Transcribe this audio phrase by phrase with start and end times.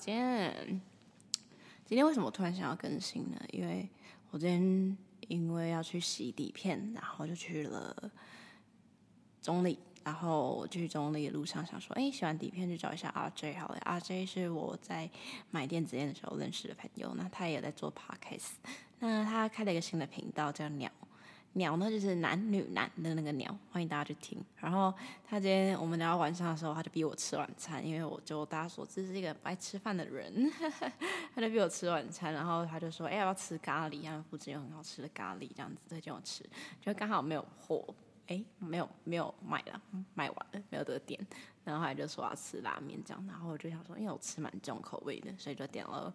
[0.00, 0.80] 维多，好久不见。
[1.84, 3.40] 今天为什么突然想要更新呢？
[3.50, 3.88] 因为
[4.30, 4.96] 我今天
[5.28, 8.10] 因为要去洗底片，然后就去了
[9.42, 9.78] 中立。
[10.02, 13.78] 然后我去中立的路上想说，哎，洗完底片去找一下 RJ 好了。
[13.84, 15.10] RJ 是我在
[15.50, 18.52] 买电子烟的时候认识的朋友，那他也在做 Podcast。
[19.00, 20.90] 那他开了一个新的频道叫鸟。
[21.54, 24.38] 鸟呢，就是男女男的那个鸟，欢迎大家去听。
[24.56, 24.94] 然后
[25.28, 30.48] 他今天我们聊到晚上的时候，他就逼我吃晚餐，因为我就大家所知是一个不爱吃饭的人，
[31.34, 32.32] 他就逼我吃晚餐。
[32.32, 33.94] 然后他就说：“哎，要不要吃咖喱？
[33.94, 36.48] 因为附近有很好吃的咖喱，这样子推荐我吃。”
[36.80, 37.84] 就刚好没有货，
[38.28, 39.82] 哎，没有没有卖了，
[40.14, 41.18] 卖完了，没有得点。
[41.64, 46.14] 然后他就说要吃拉面这样，然后我就想说，因为我吃蛮重口味的，所以就点了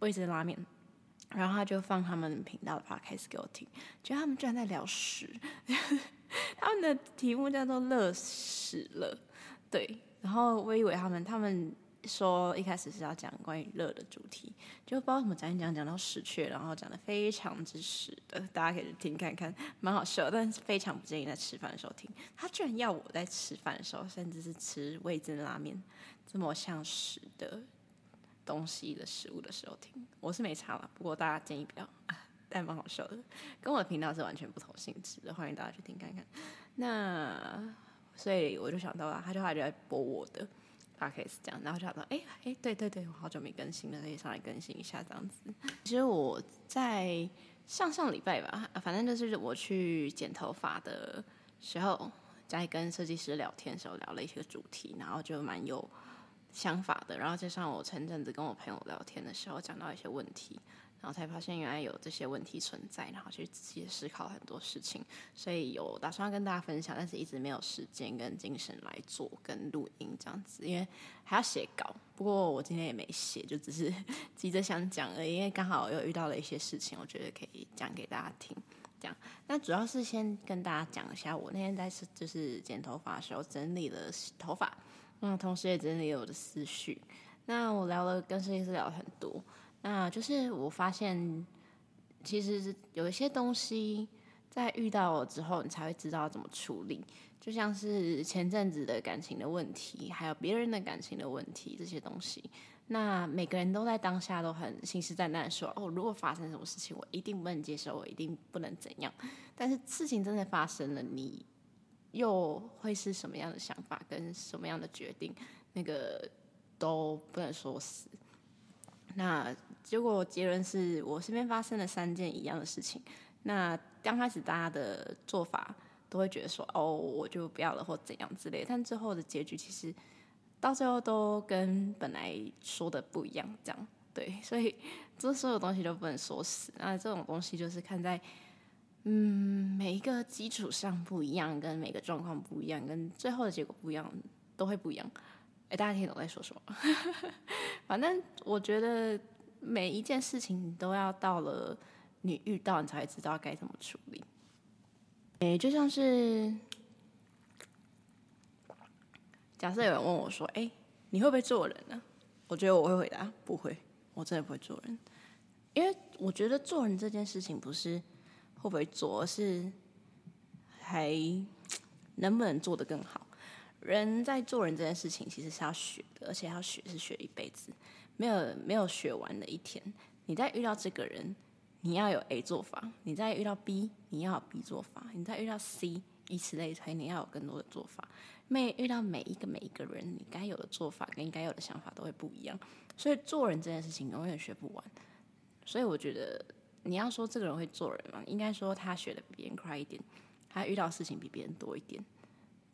[0.00, 0.58] 味噌拉面。
[1.30, 3.66] 然后他就放他们频道的 podcast 给我听，
[4.02, 5.28] 觉得他们居然在聊屎，
[6.56, 9.18] 他们的题目叫做“乐屎了”，
[9.70, 9.98] 对。
[10.22, 11.72] 然后我以为他们他们
[12.04, 14.52] 说一开始是要讲关于乐的主题，
[14.84, 22.10] 就不知道怎么讲一讲讲到屎去，然后讲的非常之屎的，大家可以听看看，蛮好笑，但是非常不建议在吃饭的时候听。
[22.36, 25.80] 他居然要我在吃饭的时候，甚至是吃味噌拉面
[26.26, 27.62] 这么像屎的。
[28.46, 30.88] 东西的食物的时候听，我是没查了。
[30.94, 31.88] 不过大家建议不要，
[32.48, 33.18] 但蛮好笑的，
[33.60, 36.24] 跟我的频道是完全不同性质的，欢迎大家去听看看。
[36.76, 37.74] 那
[38.14, 40.46] 所以我就想到了，他就还在播我的
[40.98, 45.40] podcast 这样，然后就想到，哎、哎、欸，对对对，我好久没更新了，可以上来更新一下这样子。
[45.82, 47.28] 其实我在
[47.66, 51.22] 上上礼拜吧，反正就是我去剪头发的
[51.60, 52.10] 时候，
[52.46, 55.90] 在跟设计师聊天的时候聊了一些主题，然后就蛮有。
[56.56, 60.58] 想法的，然后加上我前阵子跟我朋友聊天的时候，讲到一些问题，
[61.02, 65.04] 然后才发现原来有这些问题存在，然后去仔细思考很多事情，
[65.34, 70.88] 所以有打算要跟大家分享，但是一直没有时间跟精神来做跟录音这样子，因为
[71.24, 71.94] 还要写稿。
[72.16, 73.92] 不过我今天也没写，就只是
[74.34, 78.56] 急着想讲而已，因为刚好又遇到了一些事情，我觉得可以讲给大家听。
[78.98, 79.14] 这样，
[79.46, 84.74] 那主要是先跟大家讲一下，我那天在就是剪头发的时候整理了头发。
[85.20, 87.00] 嗯，同时也整理了我的思绪。
[87.46, 89.42] 那我聊了跟设计师聊了很多，
[89.82, 91.46] 那就是我发现，
[92.24, 94.08] 其实有一些东西
[94.50, 97.04] 在遇到了之后，你才会知道怎么处理。
[97.40, 102.50] 就像是前阵子的感情的问题，还有别人的感情的问题，这些东西。
[102.88, 109.12] 那每个人都在当下都很信誓旦旦说：“哦，如果发生什么事情，我一定不能接受，我一定不能怎样。”
[109.54, 111.46] 但是事情真的发生了，你。
[112.16, 115.34] 又会是什么样的想法跟什么样的决定？
[115.74, 116.26] 那个
[116.78, 118.08] 都不能说死。
[119.14, 119.54] 那
[119.84, 123.02] 结果结论是我身边发生了三件一样的事情。
[123.42, 125.74] 那刚开始大家的做法
[126.08, 129.94] 都会觉得说：“哦，我就不要了，或怎样之类。”但最后的结局其实
[130.58, 133.46] 到最后都跟本来说的不一样。
[133.62, 134.74] 这样对，所以
[135.18, 136.72] 这所有东西都不能说死。
[136.78, 138.18] 那这种东西就是看在。
[139.08, 144.12] 嗯，每一个基础上不一样，跟每个状况不一样，跟最后的结果不一样，
[144.56, 145.08] 都会不一样。
[145.68, 146.76] 哎，大家听懂我在说什么？
[147.86, 149.16] 反正我觉得
[149.60, 151.78] 每一件事情都要到了
[152.22, 154.24] 你遇到，你才会知道该怎么处理。
[155.38, 156.52] 哎，就像是
[159.56, 160.68] 假设有人问我说：“哎，
[161.10, 162.02] 你会不会做人呢？”
[162.48, 163.78] 我觉得我会回答：“不会，
[164.14, 164.98] 我真的不会做人。”
[165.74, 168.02] 因为我觉得做人这件事情不是。
[168.56, 169.70] 会不会做，而是
[170.80, 171.12] 还
[172.16, 173.26] 能不能做得更好？
[173.80, 177.70] 人在做人这件事情，其实是要学的，而且要学是学一辈子，
[178.16, 179.80] 没有没有学完的一天。
[180.24, 181.36] 你在遇到这个人，
[181.82, 188.08] 你要有 A 做法；你在遇到 B，你要有 B 做法；你在遇到 C，以此类推，你要有更多的做法。
[188.48, 192.58] 每遇到每一个每一个人，你该有的做法跟你该有的想法都会不一样。
[192.96, 194.84] 所以做人这件事情永远学不完。
[195.64, 196.44] 所以我觉得。
[196.86, 198.22] 你要说这个人会做人吗？
[198.26, 200.00] 应该说他学的比别人快一点，
[200.48, 202.02] 他遇到事情比别人多一点，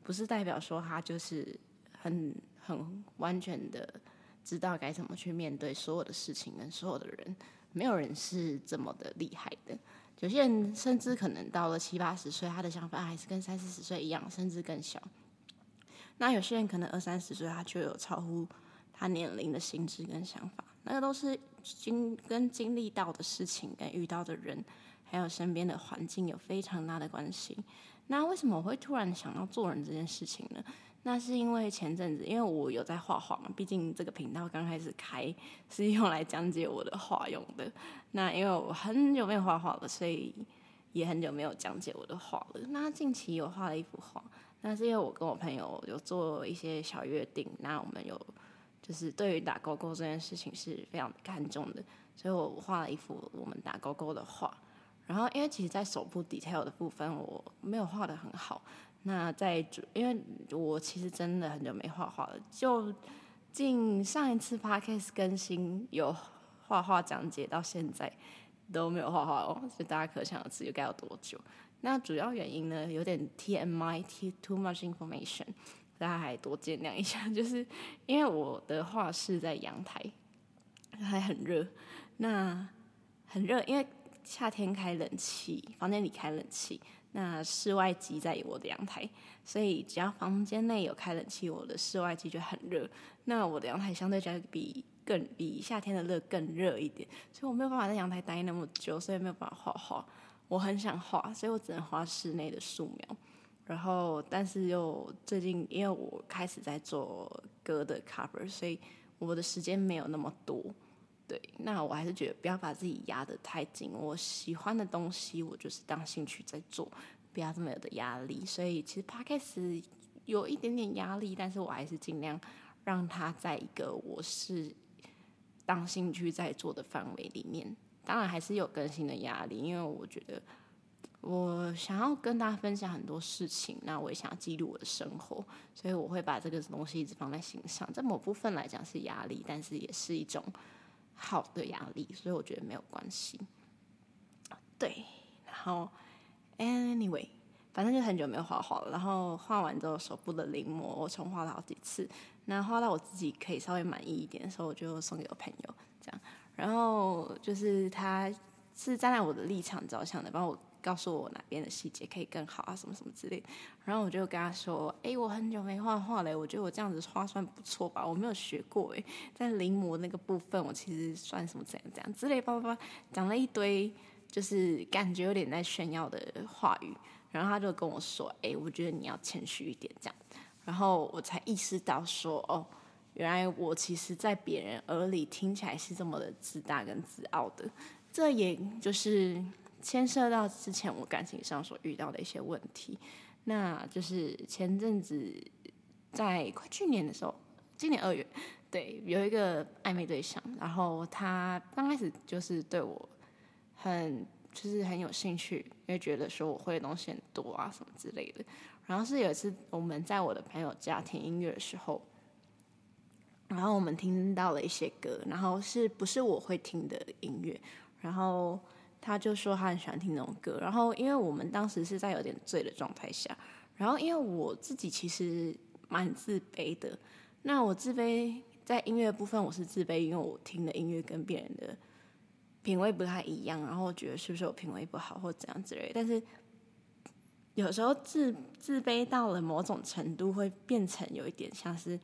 [0.02, 1.58] 不是代表说他就是
[1.98, 4.00] 很很完全的
[4.44, 7.36] 知道该怎么去面对所有的事情跟所有的人。
[7.72, 9.76] 没有人是这么的厉害的。
[10.20, 15.02] 有些人甚至可能到了七八十岁，他的想法还是跟三四十岁一样，甚至更小。
[16.18, 18.46] 那有些人可能二三十岁，他就有超乎
[18.92, 20.62] 他年龄的心智跟想法。
[20.84, 24.64] 那个都是经跟经历到的事情，跟遇到的人，
[25.04, 27.56] 还有身边的环境有非常大的关系。
[28.08, 30.62] 那为什么我会突然想到做人这件事情呢？
[31.04, 35.34] 那是因为前阵子，因为我有在画画嘛，毕竟这个频道刚开始开
[35.70, 37.70] 是用来讲解我的画用的。
[38.10, 40.34] 那因为我很久没有画画了，所以
[40.92, 42.60] 也很久没有讲解我的画了。
[42.70, 44.22] 那近期有画了一幅画，
[44.62, 48.20] 那是因为我跟我朋友有做一些小约定，那我们有。
[48.92, 51.82] 就是对于打勾勾这件事情是非常看重的，
[52.14, 54.54] 所以我画了一幅我们打勾勾的画。
[55.06, 58.60] 然后，因为其实，在手部 detail 的部分，我没有画得很好。
[59.04, 60.22] 那在主，因为
[60.56, 62.94] 我其实真的很久没画画了，就
[63.50, 66.14] 近上一次 podcast 更新有
[66.68, 68.12] 画画讲解，到现在
[68.72, 71.40] 都没有画画哦，所以大家可想而知又该有多久。
[71.80, 75.46] 那主要原因呢，有点 TMI，too much information，
[76.02, 77.28] 大家还多见谅一下。
[77.30, 77.64] 就是
[78.06, 80.02] 因为我的画室在阳台，
[81.00, 81.66] 还很热，
[82.16, 82.68] 那
[83.26, 83.86] 很热，因为。
[84.24, 89.06] 夏天开冷气，房间里开冷气，那室外机在我的阳台，
[89.44, 92.88] 所以只要房间内有开冷气，我的室外机就很热。
[93.24, 100.06] 那我的阳台相对来比更比夏天的热更热一点，所以我没有办法在阳台待那么久，所以没有办法画画。
[100.46, 103.16] 我很想画，所以我只能画室内的素描。
[103.64, 108.78] 然后，但是又最近因为我开始在做歌的 cover，所以
[109.18, 110.62] 我的时间没有那么多。
[111.28, 113.92] 对，那我还是觉得不要把自己压得太紧。
[113.92, 116.90] 我喜欢的东西，我就是当兴趣在做，
[117.32, 118.44] 不要这么有的压力。
[118.44, 119.82] 所以其实 Podcast
[120.26, 122.38] 有一点点压力，但是我还是尽量
[122.84, 124.74] 让它在一个我是
[125.64, 127.74] 当兴趣在做的范围里面。
[128.04, 130.42] 当然还是有更新的压力，因为我觉得
[131.22, 135.42] 我想要跟大家分享很多事情，那我也想要记录我的生活，
[135.74, 137.90] 所以我会把这个东西一直放在心上。
[137.92, 140.44] 在某部分来讲是压力，但是也是一种。
[141.14, 143.38] 好的压力，所以我觉得没有关系。
[144.76, 145.04] 对，
[145.46, 145.88] 然后
[146.58, 147.28] anyway，
[147.72, 148.90] 反正就很久没有画画了。
[148.90, 152.08] 然后画完之后，手部的临摹我重画了好几次。
[152.46, 156.20] 那画到我自己可以稍微满意一点的时候，我就送给我朋友这样。
[156.56, 158.28] 然后就是他
[158.74, 160.58] 是站在我的立场着想的，帮我。
[160.82, 163.42] 告诉我哪边的细节可以更好啊，什么什么之类。
[163.84, 168.06] 然后我就跟他说：“哎，我很久没画画了，我觉得我这样子画算不错吧？
[168.06, 169.02] 我没有学过哎，
[169.34, 172.82] 在临摹那个部分，我其实算什么怎样怎样之类，叭叭叭
[173.12, 173.92] 讲了一堆，
[174.28, 176.92] 就是感觉有点在炫耀的话语。
[177.30, 180.14] 然后他就跟我说：‘哎，我觉得你要谦虚一点，这样。’
[180.66, 182.64] 然后我才意识到说：‘哦，
[183.14, 187.68] 原来我其实，在别人耳里听起来是这么的自大跟自傲的。’
[188.12, 189.42] 这也就是。”
[189.82, 192.98] 牵涉到之前我感情上所遇到的一些问题，
[193.44, 195.34] 那就是前阵子
[196.12, 197.34] 在快去年的时候，
[197.76, 198.24] 今年二月，
[198.70, 203.08] 对，有一个暧昧对象，然后他刚开始就是对我
[203.74, 204.24] 很
[204.54, 208.44] 就是很有兴趣，因为觉得说我会的东西很多啊什么之类的。
[208.86, 212.00] 然后是有一次我们在我的朋友家听音乐的时候，
[213.48, 217.60] 然后我们听到了一些歌，然后是不是我会听的音乐，
[218.00, 218.60] 然后。
[219.04, 223.36] 他就说他很喜欢听那种歌，然后因为我们当时是在有点醉的状态下，
[223.74, 225.52] 然后因为我自己其实
[225.88, 226.96] 蛮自卑的，
[227.42, 231.76] 那我自卑在音乐部分我是自卑，因为我听的音乐跟别人的
[232.62, 236.22] 品味不太一样，然后我觉得是不是我品味不好或怎样之类，但是
[237.54, 241.98] 有时候自自卑到了某种程度，会变成有一点像是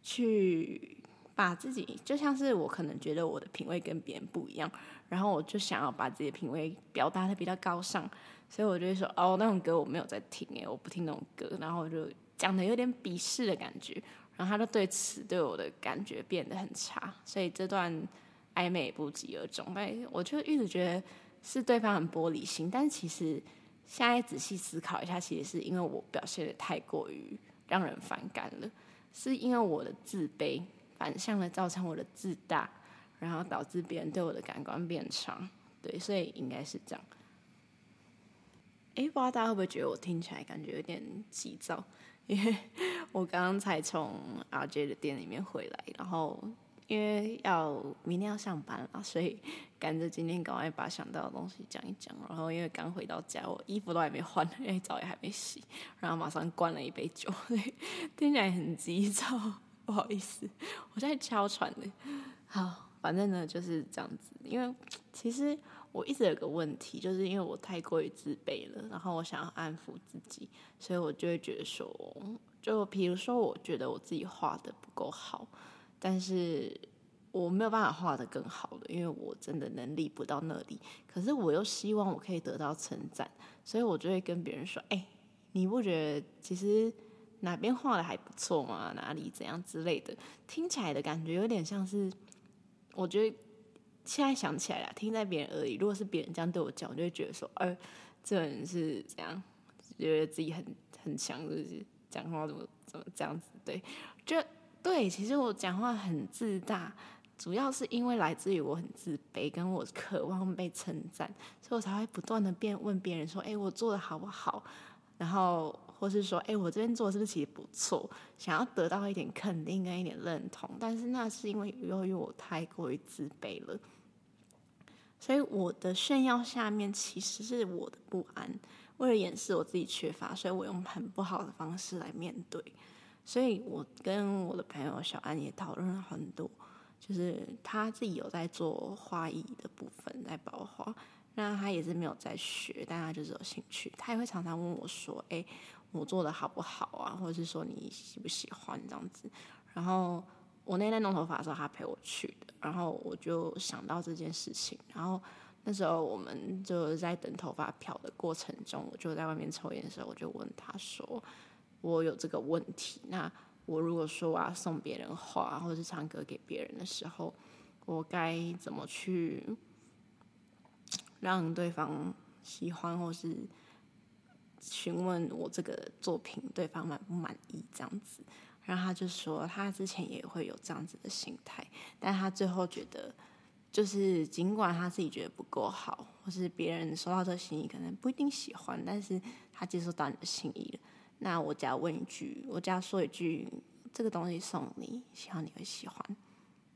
[0.00, 0.96] 去。
[1.32, 4.70] 把自己就像是我可能觉得我的品味跟别人不一样，
[5.10, 8.08] 然后我就想要把自己的品味表达的比较高尚，
[8.48, 14.02] 所以我就会说哦，那种歌我没有在听哎，我不听那种歌，然后我就讲的有点鄙视的感觉，
[14.38, 17.92] 然后他就对此对我的感觉变得很差，所以这段
[18.54, 19.66] 暧昧不疾而终。
[19.74, 21.02] 哎，我就一直觉得
[21.42, 23.42] 是对方很玻璃心，但其实
[23.84, 27.36] 现在仔细思考一下，其实是因为我表现的太过于
[27.68, 28.70] 让人反感了，
[29.12, 30.62] 是因为我的自卑。
[31.00, 32.70] 反向的造成我的自大，
[33.20, 35.48] 然后导致别人对我的感官变差，
[35.80, 37.04] 对，所以应该是这样。
[38.96, 41.00] 哎，不知道大家会不会觉得我听起来感觉有点
[41.30, 41.84] 急躁？
[42.26, 42.56] 因为
[43.12, 44.18] 我刚刚才从
[44.50, 46.42] RJ 的店里面回来，然后。
[46.90, 49.40] 因为要明天要上班了，所以
[49.78, 52.12] 赶着今天赶快把想到的东西讲一讲。
[52.28, 55.62] 然后因为刚回到家，我衣服都还没换，因为澡也还没洗，
[56.00, 57.72] 然后马上灌了一杯酒，所以
[58.16, 59.24] 听起来很急躁，
[59.86, 60.50] 不好意思，
[60.92, 61.88] 我在娇喘的。
[62.48, 64.32] 好，反正呢就是这样子。
[64.44, 64.74] 因为
[65.12, 65.58] 其实
[65.92, 71.90] 我一直有个问题，就是因为我太过于自卑了，然后我想要安抚自己，所以我就会觉得说，
[72.62, 75.46] 就比如说，我觉得我自己画的不够好。
[75.98, 76.74] 但是
[77.30, 80.80] 我没有办法画得更好的，因为我真的能力不到那里。
[81.06, 83.30] 可是我又希望我可以得到称赞，
[83.64, 85.06] 所以我就会跟别人说：“哎，
[85.52, 86.90] 你不觉得其实
[87.40, 88.92] 哪边画的还不错吗？
[88.96, 90.16] 哪里怎样之类的？”
[90.48, 92.10] 听起来的感觉有点像是，
[92.94, 93.36] 我觉得
[94.04, 97.76] 现在想起来了，听在别人耳里，如果是别人这样对我讲，我就会觉得说：“哎，
[98.22, 99.42] 这人是这样？
[99.98, 100.64] 觉得自己很
[101.02, 103.82] 很强，就是讲话怎么怎么这样子？”对，
[104.24, 104.36] 就。
[104.82, 106.90] 对，其实我讲话很自大，
[107.36, 111.30] 主要是因为来自于我很自卑，跟我渴望被称赞，
[111.60, 114.64] 所以我才会不断的变问别人说：“哎，我做的好不好？”
[115.18, 123.78] 然后或是说：“哎，我这边做的是不是其实不错？”想要得到一点肯定跟一点认同，但是那是因为由于我太过于自卑了，
[125.20, 128.50] 所以我的炫耀下面其实是我的不安。
[128.96, 132.64] 为了掩饰我自己缺乏，所以我用很不好的方式来面对。
[133.22, 136.50] 所以我跟我的朋友小安也讨论了很多，
[136.98, 140.94] 就是他自己有在做花艺的部分，在包花，
[141.34, 143.92] 那他也是没有在学，但他就是有兴趣。
[143.96, 145.44] 他也会常常问我说：“哎，
[145.92, 147.16] 我做的好不好啊？
[147.20, 149.30] 或者是说你喜不喜欢这样子？”
[149.74, 150.22] 然后
[150.64, 155.20] 我那天弄头发的时候，他陪我去的，然后我就想到这件事情，然后。
[155.62, 161.22] 那时候我们就在等头发漂的过程中，我就在外面抽烟的时候，我就问他说
[161.82, 163.30] ：“我有这个问题，那
[163.66, 167.34] 我如果说我要送别人花，或者是唱歌给别人的时候，
[167.84, 169.54] 我该怎么去
[171.20, 173.36] 让对方喜欢，或是
[174.60, 178.22] 询问我这个作品对方满不满意这样子？”
[178.62, 181.66] 然后他就说，他之前也会有这样子的心态，
[181.98, 183.14] 但他最后觉得。
[183.72, 190.80] 就是尽管他自己觉得不够好，或是别人收到这个心意可能不一定喜欢，但是他接受到你的心意了。
[191.20, 193.46] 那我只要问一句，我只要说一句，
[193.94, 196.16] 这个东西送你，希望你会喜欢，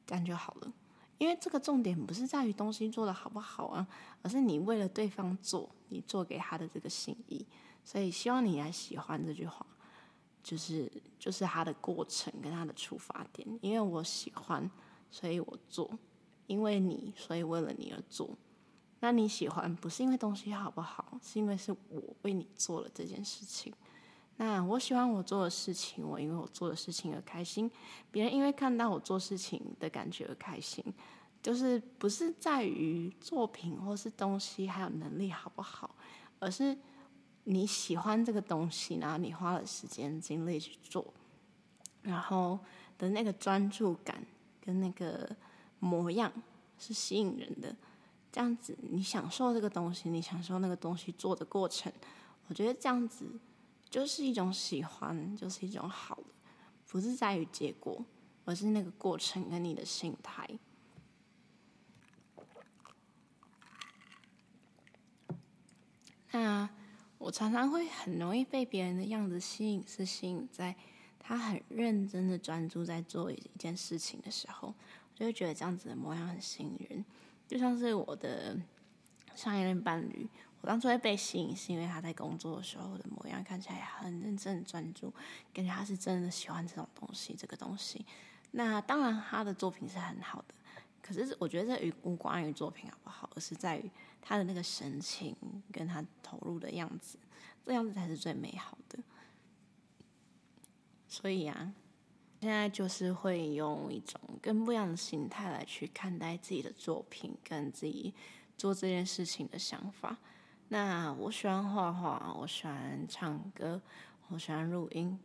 [0.07, 0.73] 这样就好了。
[1.19, 3.85] 因为这个重点不是在于东西做得好不好啊，
[4.23, 7.45] 而是你为了对方做，你做给他的这个心意。
[7.85, 9.65] 所以希望你来喜欢这句话，
[10.43, 13.47] 就是就是他的过程跟他的出发点。
[13.61, 14.69] 因为我喜欢，
[15.11, 15.91] 所以我做。
[16.47, 18.29] 因为你，所以为了你而做。
[19.01, 23.73] 那你喜欢不是因为东西好不好，是因为是我为你做了这件事情。
[24.37, 27.71] 那我喜欢我做的事情，我因为我做的事情而开心。
[28.11, 30.85] 别人因为看到我做事情的感觉而开心，
[31.43, 35.95] 就是不是在于作品或是东西还有能力好不好，
[36.41, 36.77] 而是
[37.45, 41.15] 你喜欢这个东西，然后你花了时间精力去做，
[42.03, 42.59] 然后
[42.99, 44.27] 的那个专注感
[44.61, 45.35] 跟那个。
[45.81, 46.33] 模样
[46.79, 47.77] 是吸引人的，
[48.33, 51.93] 这样子你享受这个东西，你享受那个东西做的过程，
[52.47, 53.27] 我觉得这样子
[53.91, 56.25] 就是一种喜欢，就是一种好的，
[56.87, 58.03] 不是在于结果，
[58.47, 60.49] 而是那个过程跟你的心态。
[66.31, 66.67] 那
[67.25, 70.77] 我常常会很容易被别人的样子吸引，是吸引在
[71.19, 74.69] 他很认真的专注在做一件事情的时候。
[74.69, 77.03] 我就会觉得这样子的模样很吸引人，
[77.49, 78.55] 就像是我的
[79.35, 80.29] 上一任伴侣，
[80.61, 85.11] 我当初会被吸引，是因为他在工作的时候的模样看起来很认真、专注，
[85.55, 88.05] 感觉他是真的喜欢这种东西、这个东西。
[88.51, 90.55] 那当然，他的作品是很好的，
[91.05, 93.91] 可是我觉得这与无关于作品好不好，而是在于
[94.23, 95.37] 他的那个神情
[95.71, 97.19] 跟他投入的样子，
[97.65, 98.99] 这样子才是最美好的。
[101.09, 101.75] 所以啊。
[102.41, 108.13] 现在就是会用一种更不一样的心态来去看待自己的作品，跟自己
[108.59, 110.15] 做这件事情的想法。
[110.69, 113.81] 那我喜欢画画，我喜欢唱歌，
[114.29, 115.19] 我喜欢录音，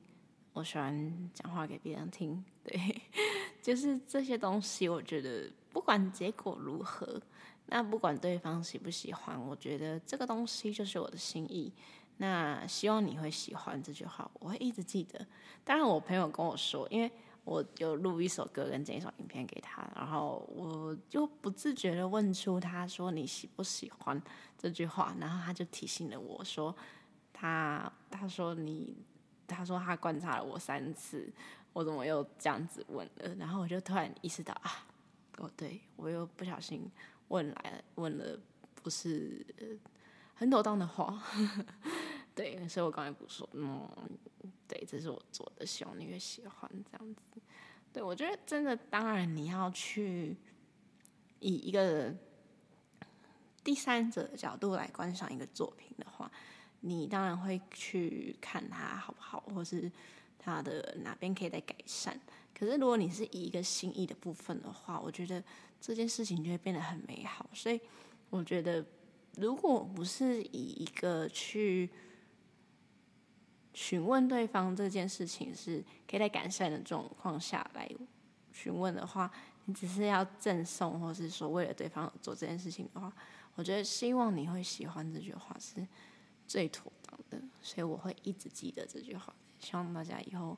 [0.53, 2.41] 我喜欢讲话给别人听。
[2.63, 3.01] 对，
[3.61, 4.87] 就是这些东西。
[4.87, 7.21] 我觉得不管结果如何，
[7.67, 11.71] 那不管对方喜不喜欢，我觉得这个东西就是我的心意。
[12.17, 15.25] 那希望你会喜欢这句话，我会一直记得。
[15.63, 17.09] 当然，我朋友跟我说，因为
[17.45, 24.21] 我有录一首歌跟剪一首影片给他，然后我就不自觉的问出他说，你喜不喜欢
[24.57, 26.75] 这句话，然后他就提醒了我说，
[27.31, 28.97] 他他说你，
[29.47, 31.31] 他说他观察了我三次，
[31.71, 33.33] 我怎么又这样子问了？
[33.35, 34.85] 然后我就突然意识到啊，
[35.39, 36.89] 哦，对，我又不小心
[37.29, 38.37] 问来了，问了
[38.75, 39.45] 不是
[40.35, 41.21] 很妥当的话。
[42.35, 43.89] 对，所以我刚才不说，嗯，
[44.67, 47.41] 对，这是我做的，希望你会喜欢这样子。
[47.91, 50.37] 对，我觉得真的，当然你要去
[51.39, 52.15] 以一个
[53.63, 56.31] 第三者的角度来观赏一个作品的话，
[56.81, 59.91] 你当然会去看它好不好，或是
[60.39, 62.19] 它的哪边可以再改善。
[62.57, 65.43] 可是如果你是以一个心意的部分的话，我觉得
[65.79, 67.47] 这件事情就会变得很美好。
[67.53, 67.79] 所以
[68.29, 68.83] 我觉得，
[69.35, 71.89] 如果不是以一个去
[73.73, 77.89] 询问对方这件事情是可以在改善的状况下来
[78.51, 79.31] 询问的话，
[79.65, 83.13] 你只是要赠送，或是说为了对方做这件事情的话，
[83.55, 85.87] 我觉得希望你会喜欢这句话是
[86.45, 89.33] 最妥当的，所以我会一直记得这句话。
[89.59, 90.57] 希望大家以后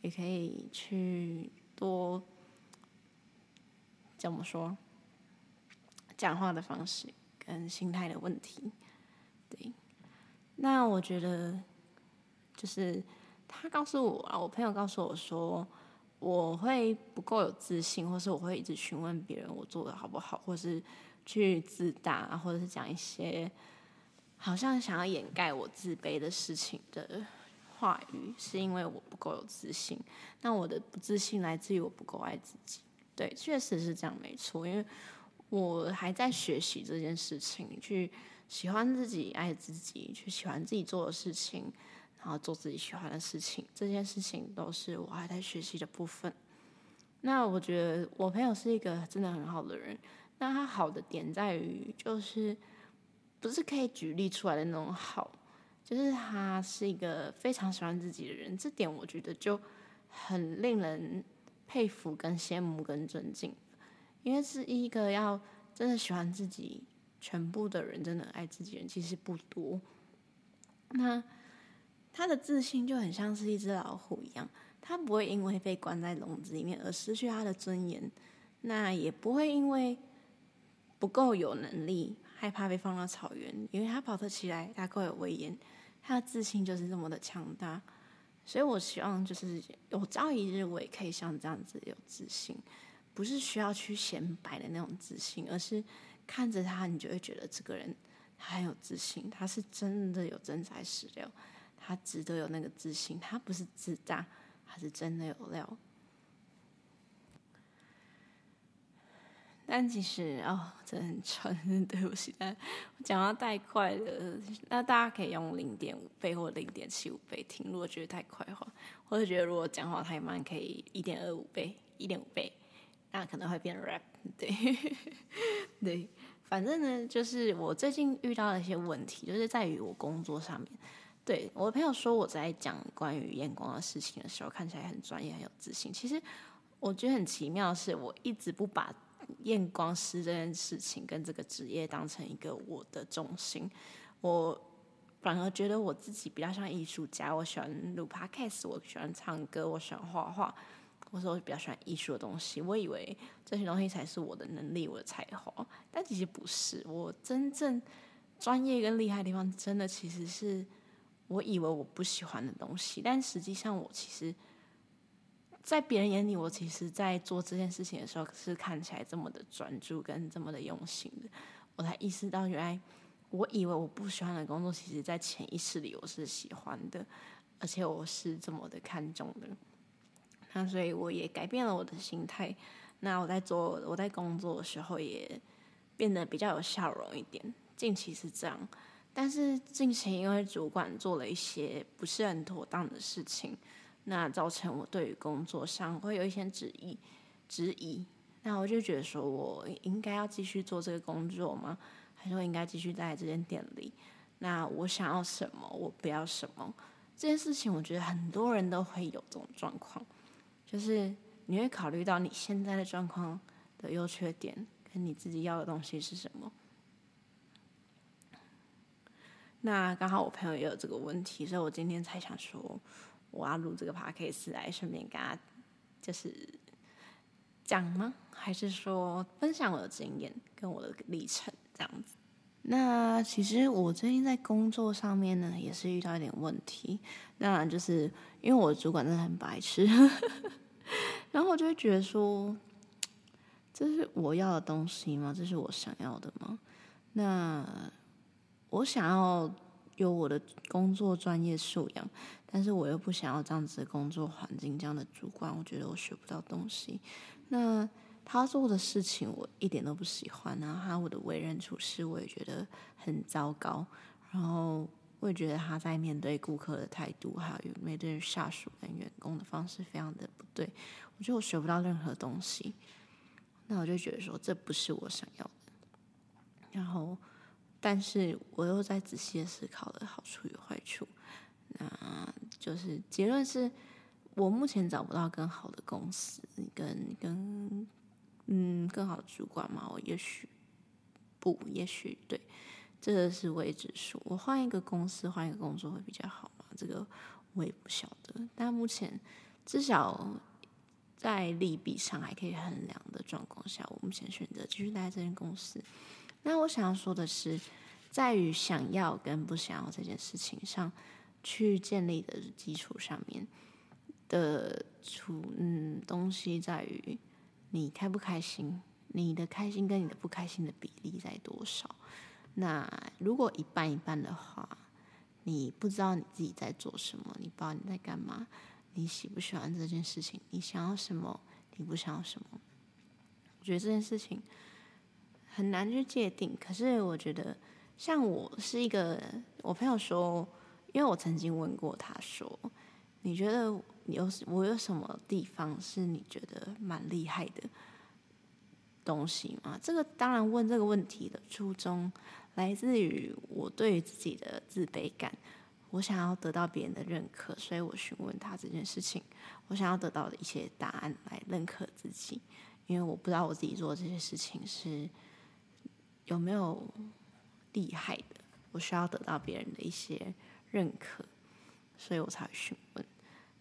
[0.00, 2.22] 也可以去多
[4.16, 4.76] 怎么说，
[6.16, 8.72] 讲话的方式跟心态的问题。
[9.48, 9.72] 对，
[10.56, 11.58] 那我觉得
[12.56, 13.02] 就是
[13.46, 15.66] 他告诉我啊，我朋友告诉我说，
[16.18, 20.82] 我会不够有自信，或是我会一直询问别人我做的好不好，或是
[21.24, 23.50] 去自大，或者是讲一些
[24.36, 27.24] 好像想要掩盖我自卑的事情的
[27.78, 29.98] 话语，是因为我不够有自信。
[30.42, 32.80] 那我的不自信来自于我不够爱自己。
[33.14, 34.84] 对，确实是这样，没错，因为
[35.50, 38.10] 我还在学习这件事情，去。
[38.48, 41.72] 喜欢自己，爱自己，去喜欢自己做的事情，
[42.20, 46.32] 然后做自己喜欢的事情，这件事情都是我还在学习的部分。
[47.22, 49.98] 那我觉得我朋友是一个真的很好的人。
[50.38, 52.56] 那他好的点在于，就是
[53.40, 55.28] 不是可以举例出来的那种好，
[55.86, 58.58] 就是他是一个非常喜欢自己的人。
[58.58, 59.58] 这点我觉得就
[60.10, 61.24] 很令人
[61.66, 63.54] 佩服、跟羡慕、跟尊敬，
[64.22, 65.40] 因为是一个要
[65.74, 66.82] 真的喜欢自己。
[67.18, 69.80] 全部的人真的爱自己人其实不多。
[70.90, 71.20] 那
[72.12, 74.48] 他的自信就很像是一只老虎一样，
[74.80, 78.08] 他不会因为被关在笼子里面而失去他的尊严，
[78.60, 79.98] 那也不会因为
[81.00, 85.56] 不够有能力害怕被放到草原，因为他跑得起来，他够有威严，
[86.06, 87.82] 他的自信就是这么的强大。
[88.44, 92.56] 所以我希望就是有朝一日我也可以像这样子有自信，
[93.12, 95.82] 不是需要去显摆的那种自信，而是。
[96.28, 97.94] 看着他，你就会觉得这个人
[98.36, 101.30] 他很有自信，他是真的有真材实料，
[101.76, 104.26] 他值得有那个自信，他不是自大，
[104.66, 105.78] 他是真的有料。
[109.66, 112.56] 但其实哦，真的很蠢，对不起，但
[112.98, 114.38] 我讲话太快了，
[114.68, 118.66] 那大家可以用零点五倍或零点七五倍听，如果觉得太快的话，
[119.08, 122.52] 或者觉得如果讲话太慢，可以一点二五倍、一点五倍，
[123.10, 124.02] 那可能会变 rap，
[124.38, 124.50] 对，
[125.82, 126.08] 对。
[126.48, 130.70] 反正呢，就是我最近遇到的一些问题，就是在于我工作上面。
[131.24, 135.92] 对，我的朋友说我在讲关于验光的事情的时候，看起来很专业、很有自信。
[135.92, 136.22] 其实
[136.78, 138.94] 我觉得很奇妙的是，我一直不把
[139.44, 143.70] 验光师这件事情跟这个职业当成一个我的重心。
[144.20, 144.60] 我
[145.20, 150.54] 反而觉得我自己比较像艺术家，我喜欢录 podcast，我喜欢唱歌，我喜欢画画。
[151.12, 156.84] 我说我比较喜欢艺术的东西，我以为这些东西才是我的能力、我的才华，但其实不是。
[156.86, 157.80] 我真正
[158.40, 160.66] 专业跟厉害的地方，真的其实是
[161.28, 164.34] 我以为我不喜欢的东西，但实际上我其实，
[165.66, 171.28] 在别人眼里，我其实在做这件事情的时候，是看起来这么的专注跟这么的用心的。
[171.74, 172.78] 我才意识到，原来
[173.30, 177.04] 我以为我不喜欢的工作，其实在潜意识里我是喜欢的，
[177.58, 179.48] 而且我是这么的看重的。
[180.52, 182.54] 那所以我也改变了我的心态。
[183.00, 185.28] 那我在做我在工作的时候也
[185.96, 187.54] 变得比较有笑容一点。
[187.76, 188.68] 近期是这样，
[189.12, 193.56] 但是近期因为主管做了一些不是很妥当的事情，
[194.08, 196.98] 那造成我对于工作上会有一些质疑
[197.48, 198.04] 质疑。
[198.42, 201.76] 那我就觉得说，我应该要继续做这个工作吗？
[202.14, 203.92] 还是我应该继续待在这间店里？
[204.38, 205.68] 那我想要什么？
[205.68, 206.72] 我不要什么？
[207.16, 210.04] 这件事情，我觉得很多人都会有这种状况。
[210.64, 211.12] 就是
[211.46, 213.40] 你会考虑到你现在的状况
[213.78, 214.54] 的优缺点，
[214.92, 216.52] 跟你自己要的东西是什么。
[219.62, 222.80] 那刚好我朋友也有这个问题，所以我今天才想说，
[223.30, 225.38] 我要录这个 podcast 来顺便跟他
[226.00, 226.32] 就是
[227.64, 228.14] 讲吗？
[228.30, 232.14] 还是说分享我的经验跟我的历程这样子？
[232.62, 236.98] 那其实我最近在工作上面呢，也是遇到一点问题。
[237.38, 238.10] 当然，就是
[238.40, 239.86] 因为我的主管真的很白痴，
[241.30, 242.56] 然后我就会觉得说，
[243.72, 245.32] 这是我要的东西吗？
[245.36, 246.58] 这是我想要的吗？
[247.12, 247.64] 那
[248.70, 249.48] 我想要
[249.96, 252.10] 有我的工作专业素养，
[252.56, 256.98] 但是我又不想要这样子的工作环境，这样的主管，我觉得我学不到东西。
[257.48, 257.86] 那
[258.24, 262.66] 他做的事情我一点都不喜欢，然后他我的为人处事我也觉得
[262.96, 263.86] 很糟糕，
[264.30, 264.88] 然后
[265.20, 270.66] 我也觉得他在面对顾客的态度，还有面对下属跟员工的方式非常的不对，
[271.18, 272.74] 我觉得我学不到任何东西，
[273.66, 275.72] 那我就觉得说这不是我想要的，
[276.72, 277.18] 然后
[277.82, 281.06] 但是我又在仔细的思考了好处与坏处，
[281.78, 283.70] 那就是结论是
[284.34, 286.42] 我目前找不到更好的公司
[286.74, 287.86] 跟跟。
[288.48, 290.48] 嗯，更好的主管嘛，我也许
[291.40, 292.40] 不，也许对，
[293.00, 294.22] 这个是未知数。
[294.24, 296.64] 我换一个公司，换一个工作会比较好吗？
[296.76, 297.04] 这个
[297.54, 298.48] 我也不晓得。
[298.54, 299.20] 但目前
[299.64, 300.28] 至少
[301.16, 305.82] 在利弊上还可以衡量的状况下，我目前选择继续待在这间公司。
[306.44, 307.60] 那我想要说的是，
[308.12, 310.92] 在于想要跟不想要这件事情上
[311.48, 313.46] 去建立的基础上面
[314.28, 317.16] 的处嗯东西，在于
[317.70, 321.94] 你开不开心，你的开心跟你的不开心的比例在多少？
[322.54, 324.68] 那如果一半一半的话，
[325.44, 328.48] 你不知道你自己在做什么，你不知道你在干嘛，
[328.94, 331.38] 你喜不喜欢这件事情，你想要什么，
[331.76, 332.60] 你不想要什么？
[333.60, 334.42] 我觉得这件事情
[335.46, 336.56] 很难去界定。
[336.58, 337.56] 可是我觉得，
[337.96, 339.22] 像我是一个，
[339.62, 340.48] 我朋友说，
[340.96, 342.58] 因为我曾经问过他说，
[343.20, 343.64] 你觉得
[344.06, 347.68] 有我有什么地方是你觉得蛮厉害的
[349.04, 349.78] 东西吗？
[349.82, 352.10] 这个当然问这个问题的初衷。
[352.54, 355.30] 来自于我对于自己的自卑感，
[355.90, 359.22] 我想要得到别人的认可，所以我询问他这件事情。
[359.68, 362.40] 我想要得到的一些答案来认可自己，
[362.86, 365.06] 因为我不知道我自己做这些事情是
[366.24, 366.82] 有没有
[367.74, 368.40] 厉害的，
[368.72, 370.32] 我需要得到别人的一些
[370.76, 371.24] 认可，
[371.96, 373.06] 所以我才询问。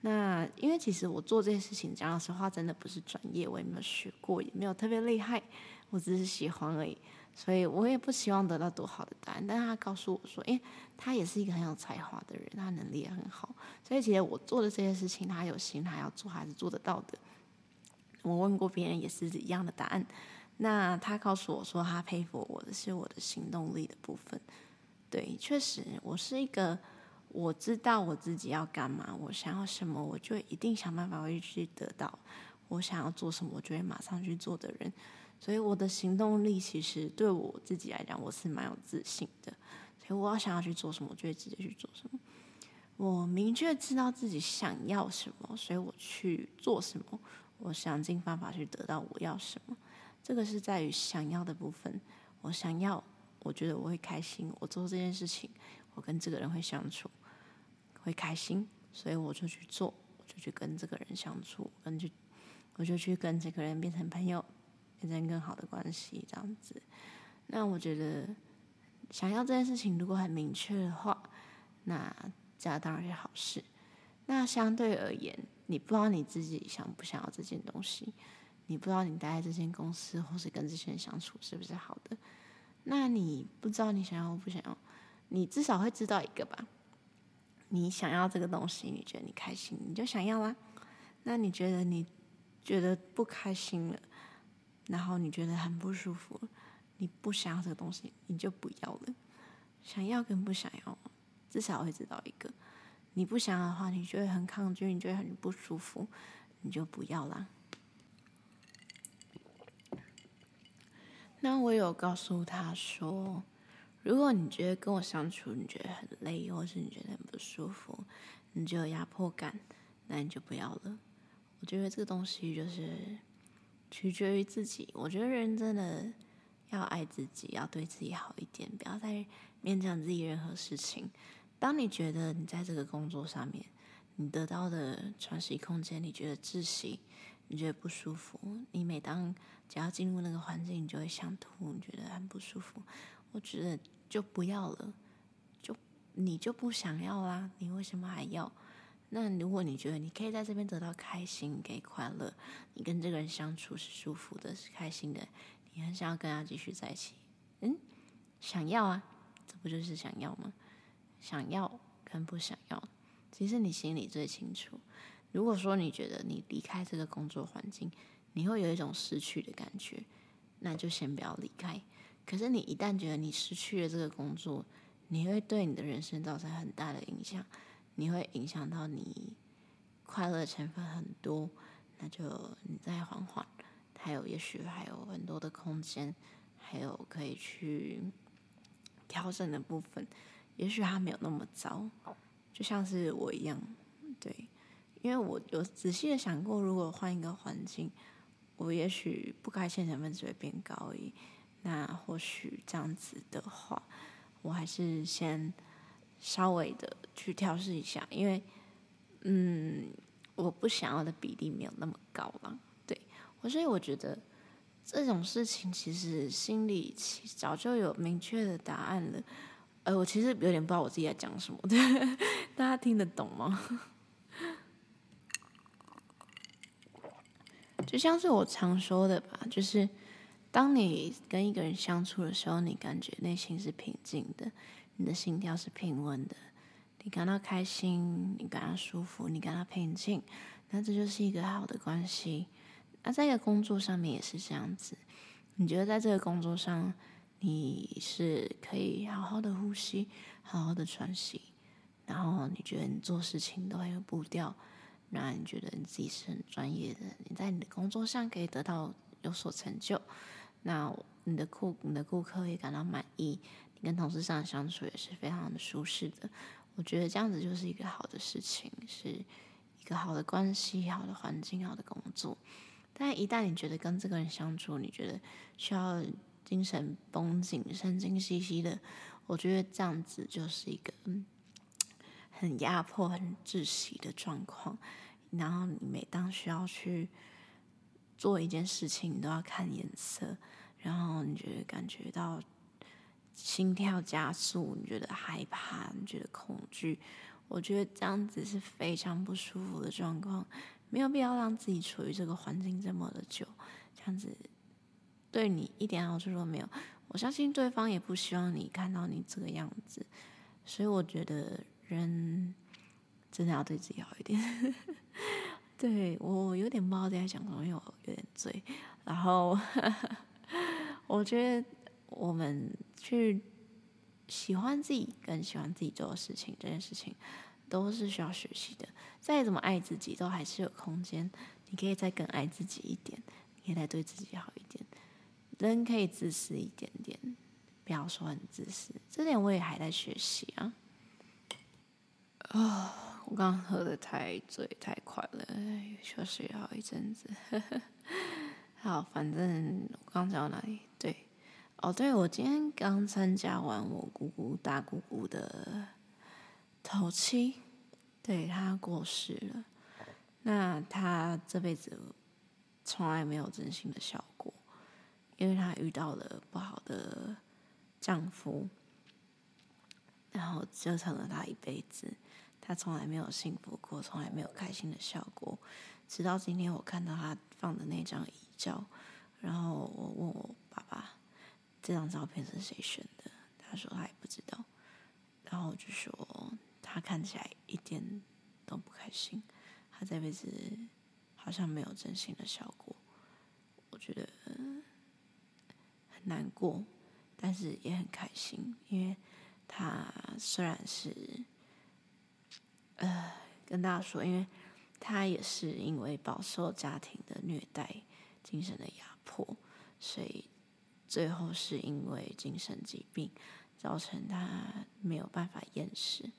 [0.01, 5.41] 那因为其实我做这些事情，讲老实话，真的不是专业，我也没有学过，也没有特别厉害，
[5.89, 6.97] 我只是喜欢而已。
[7.33, 10.59] 所以我也不希望得到多好的答案，但他告诉我说，诶，
[10.97, 13.55] 他也是一个很有才华的人，他能力也很好，
[13.87, 17.17] 所以其实我做的这些事情，他有心，他要做，还是做得到的。
[18.21, 20.05] 我问过别人也是一样的答案，
[20.57, 24.39] 那他告诉我说，他佩服我的是我的行动力的部分。
[25.09, 26.77] 对，确实，我是一个
[27.35, 32.17] 我知道我自己要干嘛，我想要什么，我就一定想办法会去得到。
[32.69, 34.91] 我想要做什么，我就会马上去做的人。
[35.37, 39.53] 所以我的行动力其实对我自己来讲，我是蛮有自信的。
[39.99, 42.17] 所以我要想要去做什么，我就会直接去做什么。
[42.95, 47.19] 我明确知道自己想要什么，所以我去做什么。
[47.57, 49.75] 我想尽办法去得到我要什么。
[50.23, 51.99] 这个是在于想要的部分。
[52.41, 53.03] 我想要，
[53.39, 54.51] 我觉得我会开心。
[54.59, 55.49] 我做这件事情，
[55.95, 57.09] 我跟这个人会相处，
[58.05, 62.07] 会开心，所以我就去做，我就去跟这个人相处，跟就
[62.77, 64.45] 我就去跟这个人变成朋友。
[64.97, 66.81] 变成更好的关系，这样子。
[67.47, 68.27] 那我觉得，
[69.11, 71.21] 想要这件事情如果很明确的话，
[71.83, 72.15] 那
[72.57, 73.63] 这当然是好事。
[74.25, 75.37] 那相对而言，
[75.67, 78.13] 你不知道你自己想不想要这件东西，
[78.67, 82.17] 你不知道你待在这间公司或是跟这些人相处是不是好的，
[82.85, 84.75] 那你不知道你想要或不想要，
[85.27, 86.65] 你至少会知道一个吧。
[87.75, 90.55] 你想要这个东西，你觉得你开心，你就想要啦。
[91.23, 92.07] 那你觉得你
[92.63, 93.99] 觉得不开心了？
[94.87, 96.39] 然后你觉得很不舒服，
[96.97, 99.15] 你不想要这个东西，你就不要了。
[99.83, 100.97] 想要跟不想要，
[101.49, 102.51] 至少会知道一个。
[103.13, 106.07] 你不想要的话，你觉得很抗拒，你觉得很不舒服，
[106.61, 107.47] 你就不要啦。
[111.41, 113.43] 那我有告诉他说，
[114.05, 118.01] 如果你觉得跟我相处你觉得很累，或是你觉得很不舒服，
[118.53, 119.59] 你就有压迫感，
[120.07, 120.97] 那你就不要了。
[121.59, 123.17] 我觉得这个东西就是。
[123.91, 126.11] 取决于自己，我觉得人真的
[126.69, 129.25] 要爱自己，要对自己好一点，不要再
[129.63, 131.09] 勉强自己任何事情。
[131.59, 133.63] 当你觉得你在这个工作上面，
[134.15, 136.99] 你得到的喘息空间，你觉得窒息，
[137.47, 138.37] 你觉得不舒服，
[138.71, 139.33] 你每当
[139.69, 142.81] 只要进入那个环境，你就会想吐，你觉得很不舒服，
[143.31, 144.93] 我觉得就不要了，
[145.61, 145.75] 就
[146.13, 148.51] 你就不想要啦，你为什么还要？
[149.09, 152.33] 那如果你觉得你可以在这边得到开心、给快乐，
[152.73, 155.25] 你跟这个人相处是舒服的、是开心的，
[155.73, 157.13] 你很想要跟他继续在一起，
[157.61, 157.77] 嗯，
[158.41, 159.03] 想要啊，
[159.47, 160.51] 这不就是想要吗？
[161.21, 162.83] 想要跟不想要，
[163.31, 164.79] 其实你心里最清楚。
[165.31, 167.91] 如果说你觉得你离开这个工作环境，
[168.33, 170.03] 你会有一种失去的感觉，
[170.59, 171.81] 那就先不要离开。
[172.25, 174.65] 可是你一旦觉得你失去了这个工作，
[175.07, 177.45] 你会对你的人生造成很大的影响。
[177.97, 179.31] 你会影响到你
[180.05, 181.49] 快乐成分很多，
[181.99, 182.29] 那就
[182.63, 183.45] 你再缓缓，
[183.97, 186.13] 还有也许还有很多的空间，
[186.57, 188.01] 还有可以去
[189.07, 190.05] 调整的部分，
[190.57, 191.89] 也许它没有那么糟，
[192.51, 193.61] 就像是我一样，
[194.19, 194.49] 对，
[195.01, 197.89] 因为我有仔细的想过，如果换一个环境，
[198.57, 201.13] 我也许不开心成分只会变高而已，
[201.65, 203.83] 那或许这样子的话，
[204.41, 205.53] 我还是先。
[206.17, 208.41] 稍微的去调试一下，因为，
[209.23, 209.89] 嗯，
[210.33, 212.99] 我不想要的比例没有那么高了，对，
[213.41, 214.17] 我所以我觉得
[214.83, 216.95] 这种事情其实心里
[217.35, 219.21] 早就有明确的答案了，
[219.83, 221.77] 呃，我其实有点不知道我自己在讲什么，对，
[222.55, 223.59] 大家听得懂吗？
[227.85, 229.87] 就像是我常说的吧，就是
[230.55, 234.49] 当你跟一个人相处的时候，你感觉内心是平静的，
[234.95, 236.35] 你的心跳是平稳的，
[237.03, 240.23] 你感到开心，你感到舒服，你感到平静，
[240.69, 242.47] 那这就是一个好的关系。
[243.03, 244.97] 那在一个工作上面也是这样子，
[245.55, 246.93] 你觉得在这个工作上，
[247.41, 250.07] 你是可以好好的呼吸，
[250.41, 251.41] 好好的喘息，
[252.05, 254.55] 然后你觉得你做事情都很有步调，
[255.09, 260.01] 那你觉得你自己是很专业的，你在你的工作上可以得到有所成就，
[260.67, 260.91] 那
[261.25, 263.39] 你的顾你的顾客也感到满意，
[263.75, 266.27] 你跟同事上相处也是非常的舒适的，
[266.75, 272.35] 我觉得这样子就是一个好的事情，是一个好的关系、好的环境、好的工作。
[272.97, 275.21] 但一旦你觉得跟这个人相处，你觉得
[275.55, 276.03] 需要
[276.43, 278.79] 精神绷紧、神经兮兮的，
[279.27, 280.91] 我觉得这样子就是一个
[282.31, 284.77] 很压迫、很窒息的状况。
[285.31, 287.09] 然后你每当需要去
[288.17, 290.37] 做一件事情，你都要看颜色，
[290.85, 292.39] 然后你觉得感觉到
[293.33, 296.99] 心跳加速，你觉得害怕，你觉得恐惧，
[297.47, 300.45] 我觉得这样子是非常不舒服的状况。
[300.91, 303.47] 没有必要让自己处于这个环境这么的久，
[303.95, 304.37] 这样子
[305.31, 306.69] 对你一点好处都没有。
[307.07, 310.05] 我相信对方也不希望你看到你这个样子，
[310.65, 312.53] 所以我觉得人
[313.31, 314.39] 真的要对自己好一点。
[315.77, 318.63] 对，我有点不知道在讲什么，因为我有点醉。
[319.03, 319.59] 然后
[321.07, 321.67] 我觉得
[322.07, 323.41] 我们去
[324.27, 327.15] 喜欢自己，跟喜欢自己做的事情，这件事情。
[327.67, 328.87] 都是需要学习的，
[329.19, 331.29] 再怎么爱自己，都还是有空间。
[331.71, 333.19] 你可以再更爱自己一点，
[333.55, 334.85] 你可以再对自己好一点。
[335.57, 337.19] 人可以自私一点点，
[337.83, 338.93] 不要说很自私。
[339.09, 340.73] 这点我也还在学习啊。
[342.49, 345.47] 啊、我刚喝得太醉太快了，
[346.03, 347.27] 休息好一阵子。
[348.79, 350.81] 好，反正我刚讲到哪里？
[351.85, 355.87] 哦，对，我今天刚参加完我姑姑大姑姑的。
[356.81, 357.61] 头七，
[358.23, 359.63] 对，她过世了。
[360.41, 361.95] 那她这辈子
[362.83, 364.51] 从来没有真心的笑过，
[365.37, 367.35] 因为她遇到了不好的
[368.01, 368.67] 丈夫，
[370.31, 372.11] 然后折腾了他一辈子。
[372.59, 375.59] 他从来没有幸福过，从来没有开心的笑过。
[376.07, 378.83] 直到今天，我看到他放的那张遗照，
[379.39, 381.11] 然后我问我爸爸，
[381.85, 383.29] 这张照片是谁选的？
[383.59, 384.65] 他说他也不知道。
[385.43, 386.57] 然后就说。
[386.87, 388.21] 他看起来一点
[388.65, 389.43] 都不开心，
[389.91, 390.47] 他这辈子
[391.35, 392.95] 好像没有真心的笑过，
[393.89, 394.83] 我觉得很
[396.23, 396.81] 难过，
[397.35, 399.17] 但是也很开心，因为
[399.67, 401.13] 他虽然是，
[402.97, 403.33] 呃，
[403.65, 404.45] 跟大家说，因为
[404.99, 408.03] 他也是因为饱受家庭的虐待、
[408.43, 409.57] 精神的压迫，
[409.99, 410.45] 所以
[411.15, 413.31] 最后是因为精神疾病
[413.77, 416.29] 造成他没有办法厌食。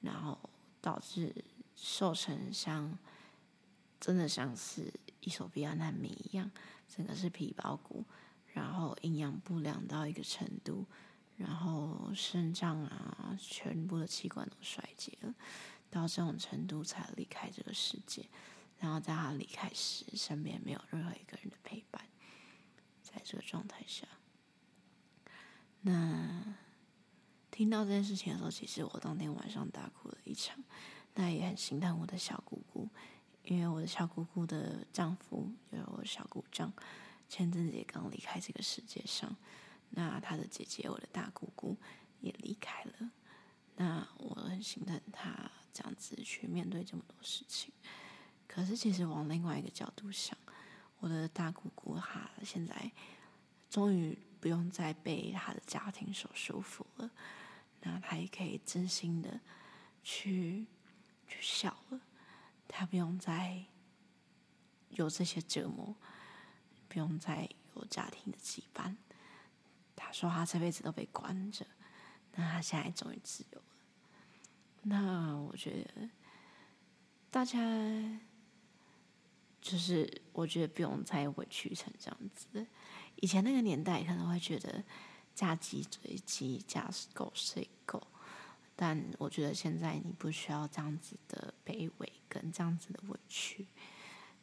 [0.00, 0.36] 然后
[0.80, 1.44] 导致
[1.76, 2.98] 瘦成像，
[4.00, 6.50] 真的像是衣索比亚难民一样，
[6.88, 8.04] 整个是皮包骨，
[8.52, 10.84] 然后营养不良到一个程度，
[11.36, 15.32] 然后肾脏啊，全部的器官都衰竭了，
[15.88, 18.26] 到这种程度才离开这个世界。
[18.80, 22.04] 然后在他离开时，身边没有任何一个人的陪伴，
[23.12, 24.06] 在这个状态下，
[25.82, 26.56] 那。
[27.50, 30.62] 听到这件事情的时候，其实我当天晚上大哭了一场，
[31.14, 32.88] 那也很心疼我的小姑姑，
[33.42, 36.72] 因为我的小姑姑的丈夫就是我小姑丈，
[37.28, 39.34] 前阵子也刚离开这个世界上，
[39.90, 41.76] 那他的姐姐，我的大姑姑
[42.20, 43.10] 也离开了，
[43.74, 47.72] 那我很心疼她这样子去面对这么多事情。
[48.46, 50.38] 可是其实往另外一个角度想，
[51.00, 52.90] 我的大姑姑她现在
[53.70, 57.10] 终于不用再被她的家庭所束缚了。
[57.80, 59.40] 那她也可以真心的
[60.02, 60.66] 去
[61.26, 62.00] 去笑了，
[62.66, 63.64] 她不用再
[64.90, 65.94] 有这些折磨，
[66.88, 68.96] 不用再有家庭的羁绊。
[70.00, 71.66] 他说他这辈子都被关着，
[72.34, 73.64] 那他现在终于自由了。
[74.82, 76.08] 那我觉得
[77.30, 77.58] 大家
[79.70, 82.66] 就是，我觉得不用再委屈成这样子。
[83.16, 84.82] 以前那个年代可能会觉得。
[85.34, 88.04] 嫁鸡随鸡，嫁狗随狗，
[88.74, 93.64] 但我觉得现在你不需要这样子的卑微跟这样子的委屈。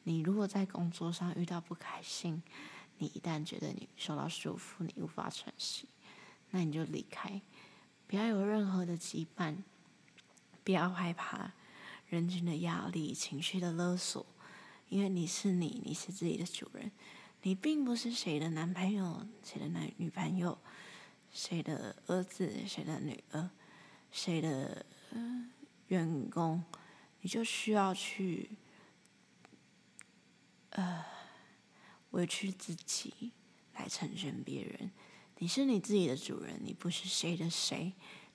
[0.04, 2.42] 你如果在工作上遇到不开心，
[3.00, 5.90] 你一旦觉得你受到束缚，你无法喘息，
[6.52, 7.42] 那你就离开，
[8.08, 9.58] 不要有任何的羁绊，
[10.64, 11.52] 不要害怕
[12.08, 14.26] 人群的压力、情绪的勒索，
[14.96, 16.90] 因为你是你，你是自己的主人，
[17.42, 20.58] 你并不是谁的男朋友、谁的男女朋友、
[21.34, 23.50] 谁的儿子、谁的女儿、
[24.10, 24.86] 谁的
[25.88, 26.64] 员工，
[27.20, 28.52] 你就需要去
[30.70, 31.04] 呃
[32.12, 33.34] 委屈自己
[33.74, 34.92] 来成全别人。
[35.40, 37.92] 你是你自己的主人，你不是谁的谁，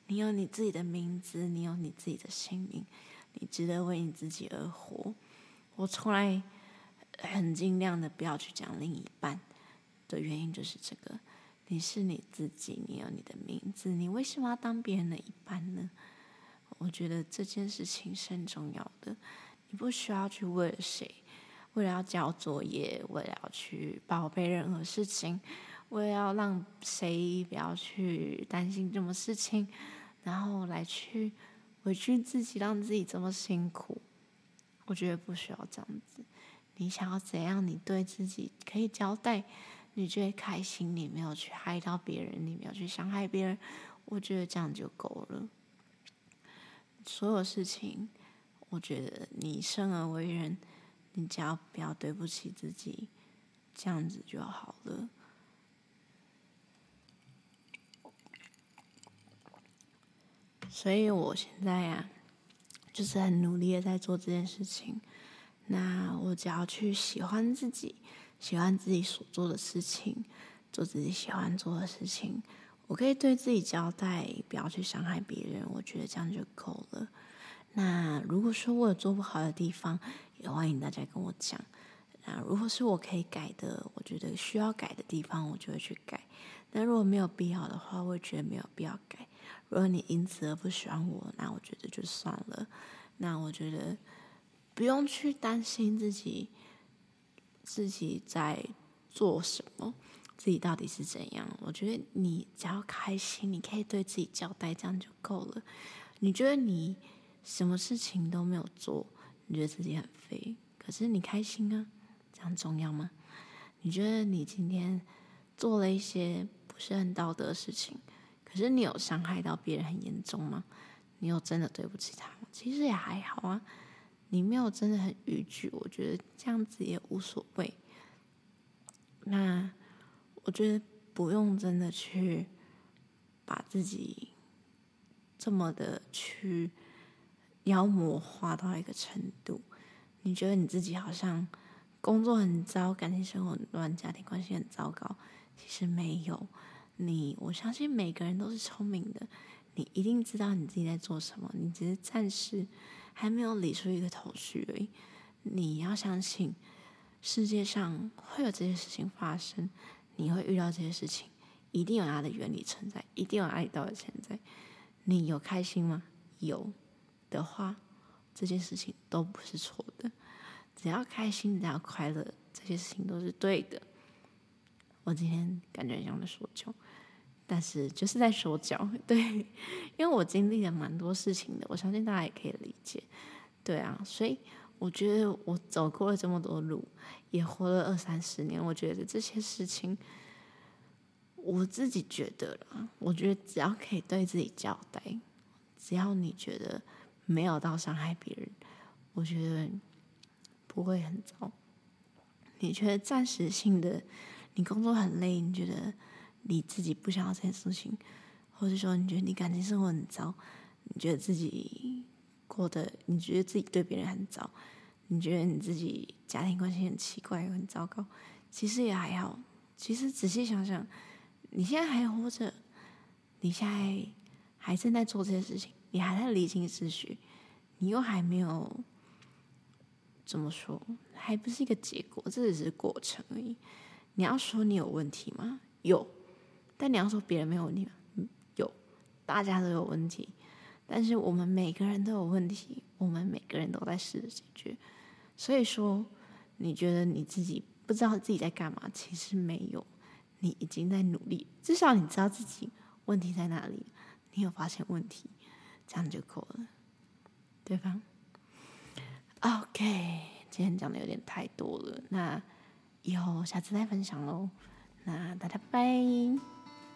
[0.08, 2.84] 你有你自己的名字，你有你自己的姓名，
[3.32, 5.14] 你值得为你自己而活。
[5.80, 6.42] 我从来
[7.20, 9.40] 很尽量的不要去讲另一半
[10.08, 11.18] 的原因就是这个，
[11.68, 15.88] 你是你自己，你有你的名字，你为什么要当别人的一半呢？
[16.76, 19.16] 我觉得这件事情是很重要的，
[19.70, 21.10] 你不需要去为了谁，
[21.72, 25.40] 为了要交作业，为了要去报备任何事情。
[25.88, 29.66] 为了要让谁不要去担心这么事情，
[30.22, 31.32] 然后来去
[31.84, 34.00] 委屈自己，让自己这么辛苦。
[34.90, 36.24] 我觉得不需要这样子。
[36.78, 39.44] 你想要怎样，你对自己可以交代，
[39.94, 43.56] 你觉得开心，你没有去害到别人，你没有去伤害别人，
[44.06, 45.48] 我觉得这样就够了。
[47.06, 48.08] 所有事情，
[48.68, 50.56] 我觉得你生而为人，
[51.12, 53.06] 你只要不要对不起自己，
[53.72, 55.08] 这样子就好了。
[60.68, 62.10] 所以我现在呀、
[62.92, 65.00] 就是很努力的在做这件事情。
[65.66, 67.94] 那我只要去喜欢自己，
[68.38, 70.24] 喜欢自己所做的事情，
[70.72, 72.42] 做自己喜欢做的事情，
[72.88, 75.64] 我可以对自己交代，不要去伤害别人。
[75.72, 77.08] 我觉得这样就够了。
[77.74, 79.98] 那如果说我有做不好的地方，
[80.38, 81.60] 也欢迎大家跟我讲。
[82.26, 86.20] 那如果是我可以改的，我觉得需要改的地方，我就会去改。
[86.72, 89.26] 那如果没有必要的话，我也觉得没有必要改。
[89.70, 92.66] 如果你因此而不喜欢我，那我觉得就算了。
[93.16, 93.96] 那我觉得
[94.74, 96.48] 不用去担心自己
[97.62, 98.64] 自己在
[99.10, 99.94] 做什么，
[100.36, 101.48] 自己到底是怎样。
[101.60, 105.62] 我觉得你只要开心，你可以对自己交代，这样就够了。
[106.18, 106.96] 你觉得你
[107.44, 109.06] 什么事情都没有做，
[109.46, 111.86] 你觉得自己很废，可是你开心啊，
[112.32, 113.10] 这样重要吗？
[113.82, 115.00] 你觉得你今天
[115.56, 117.98] 做了一些不是很道德的事情？
[118.50, 120.64] 可是你有伤害到别人很严重吗？
[121.20, 122.48] 你有真的对不起他吗？
[122.50, 123.60] 其实也还好啊，
[124.30, 127.72] 你没有真的很逾矩，我觉得这样子也无所谓。
[129.24, 129.70] 那
[130.42, 132.46] 我觉得不用真的去
[133.44, 134.30] 把自己
[135.38, 136.70] 这么的去
[137.64, 139.60] 妖魔化到一个程度。
[140.22, 141.46] 你觉得你自己好像
[142.00, 145.16] 工作很糟，感情生活很乱，家庭关系很糟糕，
[145.56, 146.48] 其实没有。
[147.06, 149.26] 你，我相信每个人都是聪明的，
[149.74, 152.66] 你一定知道你自己在做什么，你只是暂时
[153.12, 154.88] 还没有理出一个头绪而已。
[155.42, 156.54] 你要相信，
[157.22, 159.70] 世界上会有这些事情发生，
[160.16, 161.28] 你会遇到这些事情，
[161.72, 164.38] 一定有它的原理存在，一定有爱到的存在。
[165.04, 166.02] 你有开心吗？
[166.38, 166.70] 有
[167.30, 167.76] 的话，
[168.34, 170.10] 这件事情都不是错的。
[170.76, 173.80] 只要开心，只要快乐，这些事情都是对的。
[175.04, 176.72] 我今天感觉像在说教，
[177.52, 179.18] 但是就是在说教，对，
[179.96, 183.02] 因为我经历了蛮多事情的，我相信大家也可以理解，
[183.64, 184.38] 对啊，所以
[184.78, 186.86] 我觉得我走过了这么多路，
[187.32, 189.98] 也活了二三十年，我觉得这些事情，
[191.34, 195.02] 我自己觉得啦，我觉得只要可以对自己交代，
[195.76, 196.80] 只要你觉得
[197.26, 198.48] 没有到伤害别人，
[199.14, 199.68] 我觉得
[200.68, 201.50] 不会很糟。
[202.60, 204.00] 你觉得暂时性的？
[204.54, 205.92] 你工作很累，你觉得
[206.42, 207.96] 你自己不想要这件事情，
[208.52, 210.34] 或者说你觉得你感情生活很糟，
[210.84, 212.04] 你觉得自己
[212.46, 214.50] 过得，你觉得自己对别人很糟，
[215.08, 218.04] 你觉得你自己家庭关系很奇怪，很糟糕，
[218.50, 219.38] 其实也还好。
[219.76, 220.86] 其实仔细想想，
[221.50, 222.52] 你现在还活着，
[223.40, 224.06] 你现在
[224.58, 227.16] 还正在做这些事情，你还在理清思绪，
[227.78, 228.84] 你又还没有
[230.26, 230.80] 怎么说，
[231.14, 233.56] 还不是一个结果，这只是过程而已。
[234.14, 235.60] 你要说你有问题吗？
[235.82, 236.06] 有，
[236.80, 237.92] 但你要说别人没有问题吗？
[238.14, 238.26] 嗯，
[238.56, 238.72] 有，
[239.26, 240.26] 大家都有问题，
[240.86, 244.74] 但是我们每个人都有问题，我们每个人都在试着解决。
[245.36, 246.06] 所以说，
[246.56, 248.90] 你觉得你自己不知道自己在干嘛？
[248.94, 249.86] 其实没有，
[250.38, 252.72] 你已经在努力，至少你知道自己
[253.04, 253.92] 问题在哪里，
[254.32, 255.28] 你有发现问题，
[255.86, 256.66] 这样就够了，
[257.62, 258.00] 对吧
[259.40, 260.20] ？OK，
[260.50, 262.42] 今天讲的有点太多了，那。
[263.02, 264.50] 以后下次再分享喽，
[265.04, 266.59] 那大家拜拜。